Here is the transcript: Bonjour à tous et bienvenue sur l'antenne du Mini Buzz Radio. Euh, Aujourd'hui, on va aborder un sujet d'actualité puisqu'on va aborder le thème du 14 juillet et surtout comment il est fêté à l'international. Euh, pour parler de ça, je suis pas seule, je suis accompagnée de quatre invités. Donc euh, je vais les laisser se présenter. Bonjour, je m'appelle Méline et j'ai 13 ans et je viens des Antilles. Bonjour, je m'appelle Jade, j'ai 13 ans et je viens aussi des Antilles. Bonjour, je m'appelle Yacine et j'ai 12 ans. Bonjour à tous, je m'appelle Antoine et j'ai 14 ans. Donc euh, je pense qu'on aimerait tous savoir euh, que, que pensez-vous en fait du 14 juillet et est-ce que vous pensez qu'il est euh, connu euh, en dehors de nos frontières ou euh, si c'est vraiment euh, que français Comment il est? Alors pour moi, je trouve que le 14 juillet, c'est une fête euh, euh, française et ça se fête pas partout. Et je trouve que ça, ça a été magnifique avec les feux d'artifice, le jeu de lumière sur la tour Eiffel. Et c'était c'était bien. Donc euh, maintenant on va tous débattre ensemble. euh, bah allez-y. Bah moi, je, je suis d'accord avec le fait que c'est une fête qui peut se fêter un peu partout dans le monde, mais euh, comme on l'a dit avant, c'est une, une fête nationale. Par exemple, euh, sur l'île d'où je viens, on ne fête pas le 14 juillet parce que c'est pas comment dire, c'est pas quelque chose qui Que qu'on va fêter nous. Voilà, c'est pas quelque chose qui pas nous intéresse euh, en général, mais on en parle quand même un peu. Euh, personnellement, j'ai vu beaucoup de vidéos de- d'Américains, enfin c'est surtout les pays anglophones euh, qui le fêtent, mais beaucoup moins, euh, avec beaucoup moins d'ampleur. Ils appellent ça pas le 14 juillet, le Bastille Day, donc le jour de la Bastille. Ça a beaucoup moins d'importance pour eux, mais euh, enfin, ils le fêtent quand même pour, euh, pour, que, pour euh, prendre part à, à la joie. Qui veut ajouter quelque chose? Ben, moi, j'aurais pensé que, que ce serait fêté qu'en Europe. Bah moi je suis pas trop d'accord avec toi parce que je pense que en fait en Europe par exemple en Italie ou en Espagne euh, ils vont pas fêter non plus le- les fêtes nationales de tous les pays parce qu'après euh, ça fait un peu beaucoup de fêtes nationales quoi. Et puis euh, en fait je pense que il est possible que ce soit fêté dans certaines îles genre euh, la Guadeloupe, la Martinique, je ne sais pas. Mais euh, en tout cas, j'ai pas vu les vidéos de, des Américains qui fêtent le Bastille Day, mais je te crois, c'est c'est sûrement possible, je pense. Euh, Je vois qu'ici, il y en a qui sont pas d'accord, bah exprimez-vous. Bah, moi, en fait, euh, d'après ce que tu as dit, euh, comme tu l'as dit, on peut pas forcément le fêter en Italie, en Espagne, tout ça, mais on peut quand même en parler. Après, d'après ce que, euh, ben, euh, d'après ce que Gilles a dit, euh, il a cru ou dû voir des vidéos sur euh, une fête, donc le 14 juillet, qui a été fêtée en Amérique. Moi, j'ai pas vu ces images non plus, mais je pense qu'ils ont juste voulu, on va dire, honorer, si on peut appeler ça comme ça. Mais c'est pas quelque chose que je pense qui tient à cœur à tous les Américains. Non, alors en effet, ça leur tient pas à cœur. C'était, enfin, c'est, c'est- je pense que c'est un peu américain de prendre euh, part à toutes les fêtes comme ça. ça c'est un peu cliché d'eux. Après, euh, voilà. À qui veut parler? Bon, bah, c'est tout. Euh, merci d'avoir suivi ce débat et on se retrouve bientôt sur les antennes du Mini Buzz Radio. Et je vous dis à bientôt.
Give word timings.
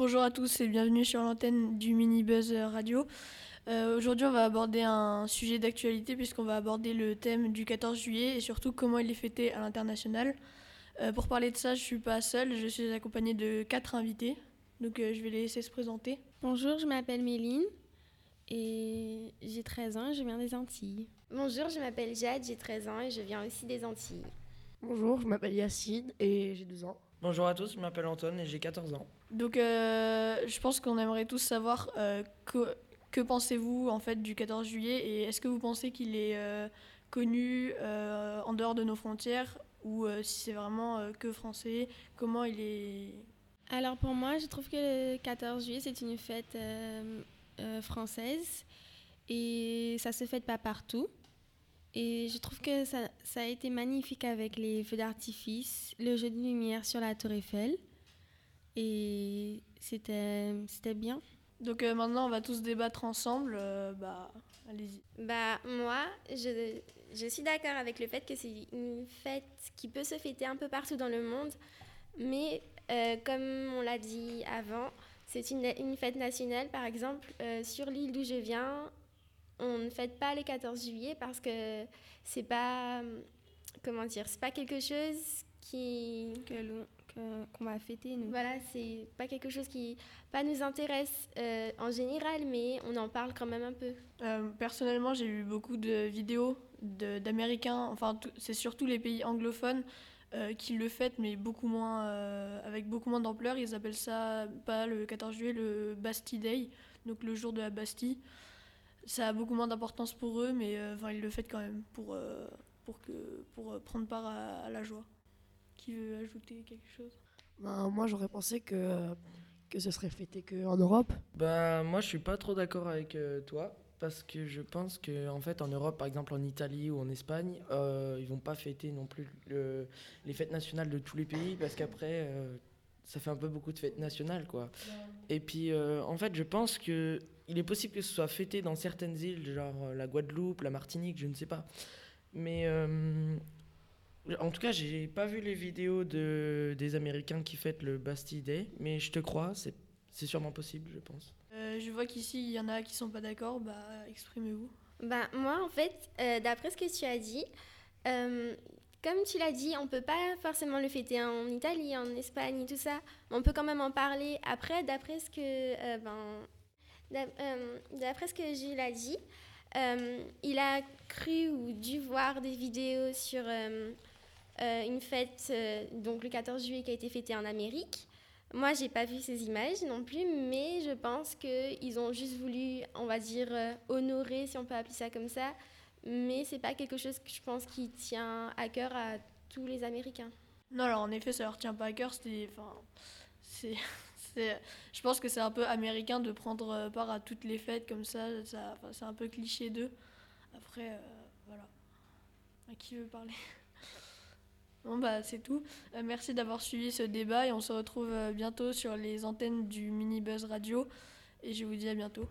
Bonjour 0.00 0.22
à 0.22 0.30
tous 0.30 0.62
et 0.62 0.66
bienvenue 0.66 1.04
sur 1.04 1.20
l'antenne 1.20 1.76
du 1.76 1.92
Mini 1.92 2.22
Buzz 2.22 2.54
Radio. 2.54 3.06
Euh, 3.68 3.98
Aujourd'hui, 3.98 4.24
on 4.24 4.30
va 4.30 4.46
aborder 4.46 4.80
un 4.80 5.26
sujet 5.26 5.58
d'actualité 5.58 6.16
puisqu'on 6.16 6.42
va 6.42 6.56
aborder 6.56 6.94
le 6.94 7.16
thème 7.16 7.52
du 7.52 7.66
14 7.66 7.98
juillet 7.98 8.38
et 8.38 8.40
surtout 8.40 8.72
comment 8.72 8.98
il 8.98 9.10
est 9.10 9.14
fêté 9.14 9.52
à 9.52 9.60
l'international. 9.60 10.34
Euh, 11.02 11.12
pour 11.12 11.28
parler 11.28 11.50
de 11.50 11.58
ça, 11.58 11.74
je 11.74 11.82
suis 11.82 11.98
pas 11.98 12.22
seule, 12.22 12.56
je 12.56 12.66
suis 12.66 12.90
accompagnée 12.92 13.34
de 13.34 13.62
quatre 13.62 13.94
invités. 13.94 14.38
Donc 14.80 14.98
euh, 14.98 15.12
je 15.12 15.20
vais 15.20 15.28
les 15.28 15.42
laisser 15.42 15.60
se 15.60 15.70
présenter. 15.70 16.18
Bonjour, 16.40 16.78
je 16.78 16.86
m'appelle 16.86 17.22
Méline 17.22 17.64
et 18.48 19.34
j'ai 19.42 19.62
13 19.62 19.98
ans 19.98 20.08
et 20.08 20.14
je 20.14 20.24
viens 20.24 20.38
des 20.38 20.54
Antilles. 20.54 21.08
Bonjour, 21.30 21.68
je 21.68 21.78
m'appelle 21.78 22.16
Jade, 22.16 22.42
j'ai 22.42 22.56
13 22.56 22.88
ans 22.88 23.00
et 23.00 23.10
je 23.10 23.20
viens 23.20 23.44
aussi 23.44 23.66
des 23.66 23.84
Antilles. 23.84 24.24
Bonjour, 24.82 25.20
je 25.20 25.26
m'appelle 25.26 25.52
Yacine 25.54 26.12
et 26.18 26.54
j'ai 26.54 26.64
12 26.64 26.84
ans. 26.84 26.96
Bonjour 27.20 27.46
à 27.46 27.54
tous, 27.54 27.74
je 27.74 27.78
m'appelle 27.80 28.06
Antoine 28.06 28.40
et 28.40 28.46
j'ai 28.46 28.58
14 28.58 28.94
ans. 28.94 29.06
Donc 29.30 29.56
euh, 29.56 30.36
je 30.46 30.60
pense 30.60 30.80
qu'on 30.80 30.96
aimerait 30.98 31.26
tous 31.26 31.38
savoir 31.38 31.90
euh, 31.98 32.22
que, 32.46 32.74
que 33.10 33.20
pensez-vous 33.20 33.88
en 33.90 33.98
fait 33.98 34.22
du 34.22 34.34
14 34.34 34.66
juillet 34.66 35.06
et 35.06 35.22
est-ce 35.24 35.40
que 35.40 35.48
vous 35.48 35.58
pensez 35.58 35.90
qu'il 35.90 36.16
est 36.16 36.36
euh, 36.38 36.68
connu 37.10 37.74
euh, 37.78 38.40
en 38.46 38.54
dehors 38.54 38.74
de 38.74 38.82
nos 38.82 38.96
frontières 38.96 39.58
ou 39.84 40.06
euh, 40.06 40.22
si 40.22 40.40
c'est 40.40 40.52
vraiment 40.52 40.98
euh, 40.98 41.12
que 41.12 41.30
français 41.30 41.88
Comment 42.16 42.44
il 42.44 42.58
est? 42.58 43.14
Alors 43.68 43.98
pour 43.98 44.14
moi, 44.14 44.38
je 44.38 44.46
trouve 44.46 44.68
que 44.68 45.12
le 45.12 45.18
14 45.18 45.62
juillet, 45.64 45.80
c'est 45.80 46.00
une 46.00 46.16
fête 46.16 46.54
euh, 46.54 47.20
euh, 47.60 47.82
française 47.82 48.64
et 49.28 49.96
ça 49.98 50.10
se 50.12 50.24
fête 50.24 50.44
pas 50.44 50.58
partout. 50.58 51.06
Et 51.94 52.28
je 52.28 52.38
trouve 52.38 52.60
que 52.60 52.84
ça, 52.84 53.08
ça 53.24 53.40
a 53.40 53.46
été 53.46 53.68
magnifique 53.68 54.24
avec 54.24 54.56
les 54.56 54.84
feux 54.84 54.96
d'artifice, 54.96 55.92
le 55.98 56.16
jeu 56.16 56.30
de 56.30 56.36
lumière 56.36 56.84
sur 56.84 57.00
la 57.00 57.14
tour 57.14 57.32
Eiffel. 57.32 57.76
Et 58.76 59.62
c'était 59.80 60.54
c'était 60.68 60.94
bien. 60.94 61.20
Donc 61.60 61.82
euh, 61.82 61.94
maintenant 61.94 62.26
on 62.26 62.30
va 62.30 62.40
tous 62.40 62.62
débattre 62.62 63.04
ensemble. 63.04 63.54
euh, 63.58 63.92
bah 63.92 64.32
allez-y. 64.68 65.02
Bah 65.18 65.58
moi, 65.64 66.06
je, 66.30 66.78
je 67.12 67.26
suis 67.26 67.42
d'accord 67.42 67.76
avec 67.76 67.98
le 67.98 68.06
fait 68.06 68.24
que 68.24 68.36
c'est 68.36 68.68
une 68.72 69.06
fête 69.06 69.42
qui 69.76 69.88
peut 69.88 70.04
se 70.04 70.16
fêter 70.16 70.46
un 70.46 70.56
peu 70.56 70.68
partout 70.68 70.96
dans 70.96 71.08
le 71.08 71.22
monde, 71.22 71.50
mais 72.18 72.62
euh, 72.90 73.16
comme 73.24 73.74
on 73.76 73.82
l'a 73.82 73.98
dit 73.98 74.44
avant, 74.44 74.90
c'est 75.26 75.50
une, 75.50 75.64
une 75.78 75.96
fête 75.96 76.16
nationale. 76.16 76.68
Par 76.68 76.84
exemple, 76.84 77.34
euh, 77.42 77.62
sur 77.64 77.86
l'île 77.90 78.12
d'où 78.12 78.22
je 78.24 78.36
viens, 78.36 78.90
on 79.60 79.78
ne 79.78 79.90
fête 79.90 80.18
pas 80.18 80.34
le 80.34 80.42
14 80.42 80.84
juillet 80.84 81.16
parce 81.18 81.40
que 81.40 81.84
c'est 82.24 82.42
pas 82.42 83.02
comment 83.84 84.04
dire, 84.06 84.24
c'est 84.28 84.40
pas 84.40 84.50
quelque 84.50 84.80
chose 84.80 85.44
qui 85.60 86.32
Que 86.46 86.54
qu'on 87.58 87.64
va 87.64 87.76
fêter 87.80 88.16
nous. 88.16 88.28
Voilà, 88.30 88.54
c'est 88.72 89.08
pas 89.18 89.26
quelque 89.26 89.48
chose 89.50 89.66
qui 89.66 89.96
pas 90.30 90.44
nous 90.44 90.62
intéresse 90.62 91.28
euh, 91.38 91.70
en 91.78 91.90
général, 91.90 92.42
mais 92.46 92.78
on 92.86 92.96
en 92.96 93.08
parle 93.08 93.34
quand 93.34 93.46
même 93.46 93.64
un 93.64 93.72
peu. 93.72 93.92
Euh, 94.22 94.48
personnellement, 94.58 95.12
j'ai 95.12 95.26
vu 95.26 95.42
beaucoup 95.42 95.76
de 95.76 96.06
vidéos 96.06 96.56
de- 96.82 97.18
d'Américains, 97.18 97.88
enfin 97.92 98.18
c'est 98.38 98.54
surtout 98.54 98.86
les 98.86 99.00
pays 99.00 99.24
anglophones 99.24 99.82
euh, 100.34 100.54
qui 100.54 100.74
le 100.74 100.88
fêtent, 100.88 101.18
mais 101.18 101.34
beaucoup 101.34 101.66
moins, 101.66 102.04
euh, 102.06 102.60
avec 102.64 102.86
beaucoup 102.86 103.10
moins 103.10 103.20
d'ampleur. 103.20 103.58
Ils 103.58 103.74
appellent 103.74 103.92
ça 103.96 104.46
pas 104.64 104.86
le 104.86 105.04
14 105.04 105.34
juillet, 105.34 105.52
le 105.52 105.96
Bastille 105.98 106.38
Day, 106.38 106.68
donc 107.06 107.24
le 107.24 107.34
jour 107.34 107.52
de 107.52 107.60
la 107.60 107.70
Bastille. 107.70 108.18
Ça 109.06 109.28
a 109.28 109.32
beaucoup 109.32 109.54
moins 109.54 109.66
d'importance 109.68 110.14
pour 110.14 110.40
eux, 110.40 110.52
mais 110.52 110.78
euh, 110.78 110.94
enfin, 110.94 111.10
ils 111.12 111.20
le 111.20 111.30
fêtent 111.30 111.50
quand 111.50 111.58
même 111.58 111.82
pour, 111.92 112.14
euh, 112.14 112.46
pour, 112.84 113.00
que, 113.00 113.44
pour 113.54 113.72
euh, 113.72 113.80
prendre 113.80 114.06
part 114.06 114.26
à, 114.26 114.60
à 114.66 114.70
la 114.70 114.82
joie. 114.82 115.04
Qui 115.76 115.94
veut 115.94 116.16
ajouter 116.16 116.62
quelque 116.66 116.88
chose? 116.88 117.12
Ben, 117.58 117.88
moi, 117.90 118.06
j'aurais 118.06 118.28
pensé 118.28 118.60
que, 118.60 119.14
que 119.70 119.78
ce 119.80 119.90
serait 119.90 120.10
fêté 120.10 120.42
qu'en 120.42 120.76
Europe. 120.76 121.12
Bah 121.34 121.82
moi 121.82 122.00
je 122.00 122.06
suis 122.08 122.18
pas 122.18 122.36
trop 122.36 122.54
d'accord 122.54 122.88
avec 122.88 123.16
toi 123.46 123.76
parce 123.98 124.22
que 124.22 124.46
je 124.46 124.60
pense 124.62 124.98
que 124.98 125.28
en 125.28 125.40
fait 125.40 125.62
en 125.62 125.68
Europe 125.68 125.98
par 125.98 126.06
exemple 126.06 126.34
en 126.34 126.42
Italie 126.42 126.90
ou 126.90 127.00
en 127.00 127.08
Espagne 127.08 127.62
euh, 127.70 128.18
ils 128.20 128.26
vont 128.26 128.38
pas 128.38 128.54
fêter 128.54 128.90
non 128.92 129.06
plus 129.06 129.26
le- 129.48 129.86
les 130.26 130.34
fêtes 130.34 130.50
nationales 130.52 130.90
de 130.90 130.98
tous 130.98 131.16
les 131.16 131.24
pays 131.24 131.56
parce 131.56 131.74
qu'après 131.74 132.26
euh, 132.28 132.56
ça 133.04 133.20
fait 133.20 133.30
un 133.30 133.36
peu 133.36 133.48
beaucoup 133.48 133.72
de 133.72 133.78
fêtes 133.78 133.98
nationales 133.98 134.46
quoi. 134.46 134.70
Et 135.30 135.40
puis 135.40 135.72
euh, 135.72 136.02
en 136.04 136.18
fait 136.18 136.34
je 136.34 136.42
pense 136.42 136.76
que 136.78 137.18
il 137.48 137.58
est 137.58 137.62
possible 137.64 137.94
que 137.94 138.02
ce 138.02 138.12
soit 138.12 138.28
fêté 138.28 138.60
dans 138.62 138.76
certaines 138.76 139.18
îles 139.18 139.54
genre 139.54 139.86
euh, 139.86 139.94
la 139.94 140.06
Guadeloupe, 140.06 140.60
la 140.60 140.70
Martinique, 140.70 141.18
je 141.18 141.26
ne 141.26 141.34
sais 141.34 141.46
pas. 141.46 141.66
Mais 142.32 142.66
euh, 142.66 143.36
en 144.38 144.50
tout 144.50 144.60
cas, 144.60 144.70
j'ai 144.70 145.08
pas 145.08 145.26
vu 145.26 145.40
les 145.40 145.54
vidéos 145.54 146.04
de, 146.04 146.76
des 146.78 146.94
Américains 146.94 147.42
qui 147.42 147.56
fêtent 147.56 147.82
le 147.82 147.98
Bastille 147.98 148.42
Day, 148.42 148.68
mais 148.78 149.00
je 149.00 149.10
te 149.10 149.18
crois, 149.18 149.52
c'est 149.54 149.74
c'est 150.12 150.26
sûrement 150.26 150.52
possible, 150.52 150.90
je 150.92 150.98
pense. 150.98 151.32
Euh, 151.54 151.78
Je 151.80 151.90
vois 151.90 152.06
qu'ici, 152.06 152.42
il 152.42 152.52
y 152.52 152.60
en 152.60 152.68
a 152.68 152.82
qui 152.82 152.94
sont 152.94 153.08
pas 153.08 153.20
d'accord, 153.20 153.60
bah 153.60 153.86
exprimez-vous. 154.08 154.68
Bah, 155.02 155.28
moi, 155.32 155.64
en 155.64 155.68
fait, 155.68 156.10
euh, 156.20 156.40
d'après 156.40 156.70
ce 156.70 156.76
que 156.76 156.98
tu 156.98 157.04
as 157.04 157.18
dit, 157.18 157.44
euh, 158.06 158.54
comme 159.02 159.22
tu 159.24 159.38
l'as 159.38 159.52
dit, 159.52 159.74
on 159.80 159.86
peut 159.86 160.00
pas 160.00 160.36
forcément 160.42 160.78
le 160.78 160.88
fêter 160.88 161.22
en 161.22 161.46
Italie, 161.46 161.96
en 161.96 162.16
Espagne, 162.16 162.66
tout 162.66 162.76
ça, 162.76 163.00
mais 163.30 163.36
on 163.36 163.42
peut 163.42 163.52
quand 163.52 163.64
même 163.64 163.80
en 163.80 163.90
parler. 163.90 164.38
Après, 164.44 164.82
d'après 164.82 165.18
ce 165.20 165.30
que, 165.30 165.40
euh, 165.40 165.98
ben, 165.98 166.46
euh, 167.14 167.78
d'après 167.92 168.28
ce 168.28 168.34
que 168.34 168.54
Gilles 168.54 168.80
a 168.80 168.90
dit, 168.90 169.18
euh, 169.76 170.24
il 170.42 170.58
a 170.58 170.80
cru 171.08 171.48
ou 171.48 171.72
dû 171.72 171.98
voir 171.98 172.40
des 172.40 172.52
vidéos 172.52 173.12
sur 173.12 173.42
euh, 173.46 173.92
une 174.58 175.00
fête, 175.00 175.52
donc 175.92 176.22
le 176.22 176.28
14 176.28 176.64
juillet, 176.64 176.82
qui 176.82 176.90
a 176.90 176.94
été 176.94 177.08
fêtée 177.08 177.34
en 177.34 177.44
Amérique. 177.44 178.06
Moi, 178.52 178.74
j'ai 178.74 178.88
pas 178.88 179.04
vu 179.04 179.20
ces 179.20 179.44
images 179.44 179.82
non 179.82 180.02
plus, 180.02 180.26
mais 180.26 180.80
je 180.84 180.90
pense 180.90 181.34
qu'ils 181.36 181.98
ont 181.98 182.12
juste 182.12 182.36
voulu, 182.36 182.82
on 182.94 183.06
va 183.06 183.18
dire, 183.18 183.48
honorer, 183.88 184.46
si 184.48 184.58
on 184.58 184.64
peut 184.64 184.74
appeler 184.74 184.94
ça 184.94 185.08
comme 185.08 185.28
ça. 185.28 185.52
Mais 186.06 186.44
c'est 186.44 186.58
pas 186.58 186.74
quelque 186.74 186.96
chose 186.96 187.18
que 187.18 187.28
je 187.28 187.42
pense 187.42 187.66
qui 187.66 187.90
tient 187.90 188.52
à 188.56 188.68
cœur 188.68 188.90
à 188.94 189.18
tous 189.50 189.66
les 189.66 189.84
Américains. 189.84 190.30
Non, 190.70 190.84
alors 190.84 191.00
en 191.00 191.10
effet, 191.10 191.32
ça 191.32 191.44
leur 191.44 191.58
tient 191.58 191.74
pas 191.74 191.86
à 191.86 191.92
cœur. 191.92 192.14
C'était, 192.14 192.48
enfin, 192.52 192.72
c'est, 193.42 193.74
c'est- 194.34 194.60
je 194.92 195.00
pense 195.02 195.20
que 195.20 195.28
c'est 195.28 195.40
un 195.40 195.50
peu 195.50 195.66
américain 195.66 196.20
de 196.20 196.32
prendre 196.32 196.70
euh, 196.70 196.90
part 196.90 197.10
à 197.10 197.20
toutes 197.20 197.44
les 197.44 197.58
fêtes 197.58 197.88
comme 197.88 198.04
ça. 198.04 198.44
ça 198.44 198.76
c'est 198.92 199.04
un 199.04 199.14
peu 199.14 199.28
cliché 199.28 199.68
d'eux. 199.70 199.90
Après, 200.56 200.90
euh, 200.90 200.98
voilà. 201.46 201.68
À 202.70 202.74
qui 202.76 202.96
veut 202.96 203.06
parler? 203.06 203.32
Bon, 204.82 204.96
bah, 204.96 205.22
c'est 205.22 205.40
tout. 205.40 205.62
Euh, 205.94 206.00
merci 206.02 206.32
d'avoir 206.32 206.62
suivi 206.62 206.90
ce 206.90 207.02
débat 207.02 207.46
et 207.46 207.52
on 207.52 207.60
se 207.60 207.70
retrouve 207.70 208.32
bientôt 208.32 208.72
sur 208.72 208.96
les 208.96 209.26
antennes 209.26 209.68
du 209.68 209.90
Mini 209.90 210.22
Buzz 210.22 210.46
Radio. 210.46 210.88
Et 211.42 211.52
je 211.52 211.66
vous 211.66 211.74
dis 211.74 211.86
à 211.90 211.94
bientôt. 211.94 212.26